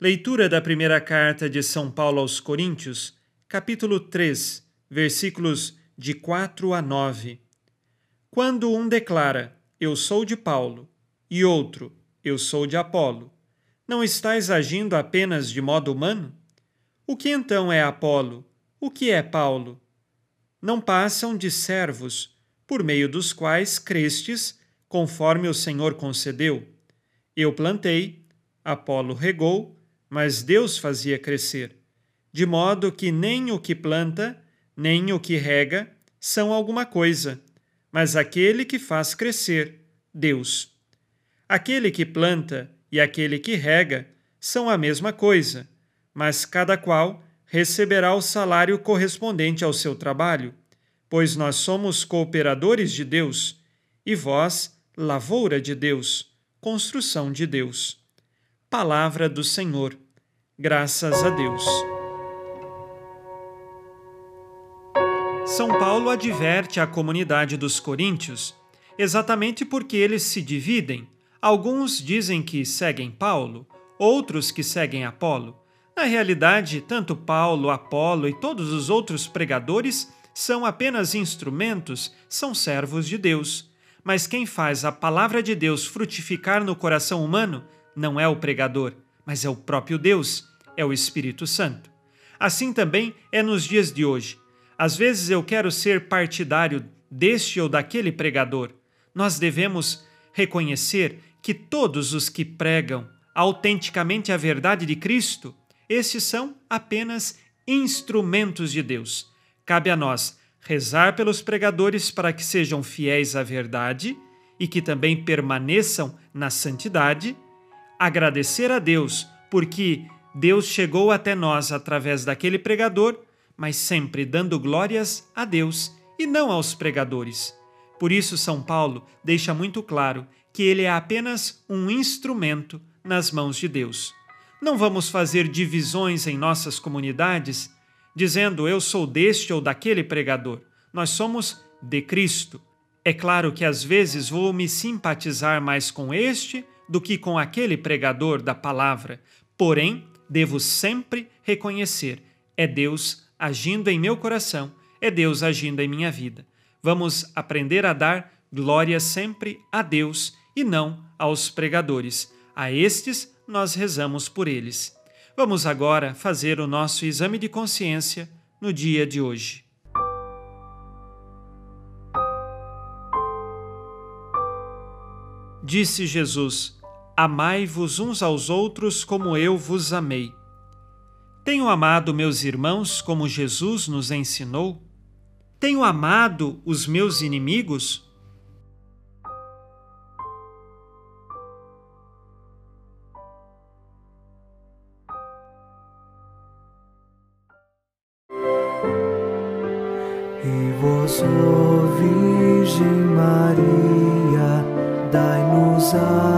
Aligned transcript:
Leitura 0.00 0.48
da 0.48 0.60
primeira 0.60 1.00
carta 1.00 1.50
de 1.50 1.60
São 1.60 1.90
Paulo 1.90 2.20
aos 2.20 2.38
Coríntios, 2.38 3.18
capítulo 3.48 3.98
3, 3.98 4.64
versículos 4.88 5.76
de 5.98 6.14
4 6.14 6.72
a 6.72 6.80
9. 6.80 7.40
Quando 8.30 8.72
um 8.72 8.88
declara, 8.88 9.58
Eu 9.80 9.96
sou 9.96 10.24
de 10.24 10.36
Paulo, 10.36 10.88
e 11.28 11.44
outro, 11.44 11.92
Eu 12.22 12.38
sou 12.38 12.64
de 12.64 12.76
Apolo, 12.76 13.32
não 13.88 14.04
estais 14.04 14.50
agindo 14.50 14.94
apenas 14.94 15.50
de 15.50 15.60
modo 15.60 15.92
humano? 15.92 16.32
O 17.04 17.16
que 17.16 17.30
então 17.30 17.72
é 17.72 17.82
Apolo? 17.82 18.48
O 18.78 18.92
que 18.92 19.10
é 19.10 19.20
Paulo? 19.20 19.82
Não 20.62 20.80
passam 20.80 21.36
de 21.36 21.50
servos, 21.50 22.38
por 22.68 22.84
meio 22.84 23.08
dos 23.08 23.32
quais 23.32 23.80
crestes, 23.80 24.60
conforme 24.88 25.48
o 25.48 25.54
Senhor 25.54 25.94
concedeu. 25.94 26.68
Eu 27.34 27.52
plantei, 27.52 28.24
Apolo 28.62 29.12
regou, 29.12 29.76
mas 30.08 30.42
Deus 30.42 30.78
fazia 30.78 31.18
crescer, 31.18 31.76
de 32.32 32.46
modo 32.46 32.92
que 32.92 33.10
nem 33.12 33.50
o 33.50 33.58
que 33.58 33.74
planta, 33.74 34.40
nem 34.76 35.12
o 35.12 35.20
que 35.20 35.36
rega 35.36 35.90
são 36.20 36.52
alguma 36.52 36.86
coisa, 36.86 37.40
mas 37.90 38.16
aquele 38.16 38.64
que 38.64 38.78
faz 38.78 39.14
crescer, 39.14 39.80
Deus. 40.12 40.72
Aquele 41.48 41.90
que 41.90 42.04
planta 42.04 42.70
e 42.90 43.00
aquele 43.00 43.38
que 43.38 43.54
rega 43.54 44.08
são 44.40 44.68
a 44.68 44.78
mesma 44.78 45.12
coisa, 45.12 45.68
mas 46.14 46.44
cada 46.44 46.76
qual 46.76 47.24
receberá 47.46 48.14
o 48.14 48.20
salário 48.20 48.78
correspondente 48.78 49.64
ao 49.64 49.72
seu 49.72 49.94
trabalho, 49.94 50.54
pois 51.08 51.34
nós 51.36 51.56
somos 51.56 52.04
cooperadores 52.04 52.92
de 52.92 53.04
Deus, 53.04 53.62
e 54.04 54.14
vós, 54.14 54.78
lavoura 54.96 55.60
de 55.60 55.74
Deus, 55.74 56.30
construção 56.60 57.32
de 57.32 57.46
Deus. 57.46 57.98
Palavra 58.70 59.30
do 59.30 59.42
Senhor. 59.42 59.98
Graças 60.58 61.24
a 61.24 61.30
Deus. 61.30 61.64
São 65.46 65.68
Paulo 65.78 66.10
adverte 66.10 66.78
a 66.78 66.86
comunidade 66.86 67.56
dos 67.56 67.80
coríntios 67.80 68.54
exatamente 68.98 69.64
porque 69.64 69.96
eles 69.96 70.22
se 70.24 70.42
dividem. 70.42 71.08
Alguns 71.40 71.96
dizem 71.96 72.42
que 72.42 72.66
seguem 72.66 73.10
Paulo, 73.10 73.66
outros 73.98 74.50
que 74.50 74.62
seguem 74.62 75.06
Apolo. 75.06 75.56
Na 75.96 76.02
realidade, 76.02 76.82
tanto 76.82 77.16
Paulo, 77.16 77.70
Apolo 77.70 78.28
e 78.28 78.34
todos 78.34 78.70
os 78.70 78.90
outros 78.90 79.26
pregadores 79.26 80.12
são 80.34 80.66
apenas 80.66 81.14
instrumentos, 81.14 82.14
são 82.28 82.54
servos 82.54 83.08
de 83.08 83.16
Deus. 83.16 83.70
Mas 84.04 84.26
quem 84.26 84.44
faz 84.44 84.84
a 84.84 84.92
palavra 84.92 85.42
de 85.42 85.54
Deus 85.54 85.86
frutificar 85.86 86.62
no 86.62 86.76
coração 86.76 87.24
humano 87.24 87.64
não 87.94 88.18
é 88.18 88.26
o 88.26 88.36
pregador, 88.36 88.92
mas 89.24 89.44
é 89.44 89.48
o 89.48 89.56
próprio 89.56 89.98
Deus, 89.98 90.48
é 90.76 90.84
o 90.84 90.92
Espírito 90.92 91.46
Santo. 91.46 91.90
Assim 92.38 92.72
também 92.72 93.14
é 93.32 93.42
nos 93.42 93.64
dias 93.64 93.92
de 93.92 94.04
hoje. 94.04 94.38
Às 94.76 94.96
vezes 94.96 95.28
eu 95.28 95.42
quero 95.42 95.70
ser 95.70 96.08
partidário 96.08 96.84
deste 97.10 97.60
ou 97.60 97.68
daquele 97.68 98.12
pregador. 98.12 98.70
Nós 99.14 99.38
devemos 99.38 100.06
reconhecer 100.32 101.18
que 101.42 101.52
todos 101.52 102.14
os 102.14 102.28
que 102.28 102.44
pregam 102.44 103.08
autenticamente 103.34 104.30
a 104.30 104.36
verdade 104.36 104.86
de 104.86 104.94
Cristo, 104.94 105.54
esses 105.88 106.22
são 106.24 106.56
apenas 106.68 107.38
instrumentos 107.66 108.72
de 108.72 108.82
Deus. 108.82 109.30
Cabe 109.64 109.90
a 109.90 109.96
nós 109.96 110.38
rezar 110.60 111.14
pelos 111.16 111.40
pregadores 111.40 112.10
para 112.10 112.32
que 112.32 112.44
sejam 112.44 112.82
fiéis 112.82 113.34
à 113.34 113.42
verdade 113.42 114.16
e 114.58 114.66
que 114.66 114.82
também 114.82 115.24
permaneçam 115.24 116.18
na 116.32 116.50
santidade, 116.50 117.36
agradecer 117.98 118.70
a 118.70 118.78
Deus 118.78 119.26
porque 119.50 120.04
Deus 120.34 120.66
chegou 120.66 121.10
até 121.10 121.34
nós 121.34 121.72
através 121.72 122.24
daquele 122.24 122.58
pregador 122.58 123.18
mas 123.58 123.74
sempre 123.74 124.24
dando 124.24 124.58
glórias 124.60 125.28
a 125.34 125.44
Deus 125.44 125.92
e 126.16 126.26
não 126.28 126.52
aos 126.52 126.76
pregadores. 126.76 127.52
Por 127.98 128.12
isso, 128.12 128.38
São 128.38 128.62
Paulo 128.62 129.04
deixa 129.24 129.52
muito 129.52 129.82
claro 129.82 130.24
que 130.52 130.62
ele 130.62 130.82
é 130.82 130.90
apenas 130.90 131.64
um 131.68 131.90
instrumento 131.90 132.80
nas 133.02 133.32
mãos 133.32 133.56
de 133.56 133.66
Deus. 133.66 134.14
Não 134.62 134.78
vamos 134.78 135.08
fazer 135.08 135.48
divisões 135.48 136.28
em 136.28 136.38
nossas 136.38 136.78
comunidades 136.78 137.68
dizendo 138.14 138.68
eu 138.68 138.80
sou 138.80 139.06
deste 139.06 139.52
ou 139.52 139.60
daquele 139.60 140.04
pregador. 140.04 140.60
Nós 140.92 141.10
somos 141.10 141.60
de 141.82 142.00
Cristo. 142.00 142.60
É 143.04 143.12
claro 143.12 143.52
que 143.52 143.64
às 143.64 143.82
vezes 143.82 144.28
vou 144.28 144.52
me 144.52 144.68
simpatizar 144.68 145.60
mais 145.60 145.90
com 145.90 146.14
este 146.14 146.64
do 146.88 147.00
que 147.00 147.18
com 147.18 147.38
aquele 147.38 147.76
pregador 147.76 148.40
da 148.42 148.54
palavra, 148.54 149.20
porém, 149.56 150.06
devo 150.28 150.58
sempre 150.58 151.28
reconhecer: 151.42 152.22
é 152.56 152.66
Deus 152.66 153.26
agindo 153.38 153.88
em 153.88 153.98
meu 153.98 154.16
coração, 154.16 154.72
é 155.00 155.10
Deus 155.10 155.42
agindo 155.42 155.80
em 155.80 155.88
minha 155.88 156.10
vida. 156.10 156.46
Vamos 156.82 157.30
aprender 157.34 157.84
a 157.84 157.92
dar 157.92 158.32
glória 158.52 158.98
sempre 158.98 159.60
a 159.70 159.82
Deus 159.82 160.36
e 160.56 160.64
não 160.64 161.04
aos 161.18 161.50
pregadores. 161.50 162.32
A 162.54 162.72
estes 162.72 163.32
nós 163.46 163.74
rezamos 163.74 164.28
por 164.28 164.48
eles. 164.48 164.96
Vamos 165.36 165.66
agora 165.66 166.14
fazer 166.14 166.58
o 166.58 166.66
nosso 166.66 167.04
exame 167.04 167.38
de 167.38 167.48
consciência 167.48 168.28
no 168.60 168.72
dia 168.72 169.06
de 169.06 169.20
hoje. 169.20 169.64
Disse 175.62 176.06
Jesus: 176.06 176.77
Amai-vos 177.20 177.98
uns 177.98 178.22
aos 178.22 178.48
outros 178.48 179.02
como 179.02 179.36
eu 179.36 179.58
vos 179.58 179.92
amei. 179.92 180.32
Tenho 181.44 181.68
amado 181.68 182.14
meus 182.14 182.44
irmãos 182.44 183.02
como 183.02 183.26
Jesus 183.26 183.88
nos 183.88 184.12
ensinou? 184.12 184.80
Tenho 185.58 185.82
amado 185.82 186.62
os 186.64 186.86
meus 186.86 187.20
inimigos? 187.20 188.08
E 200.44 200.72
vós, 200.80 201.20
Virgem 201.98 202.94
Maria, 203.16 204.64
dai-nos 205.10 205.94
a 205.96 206.37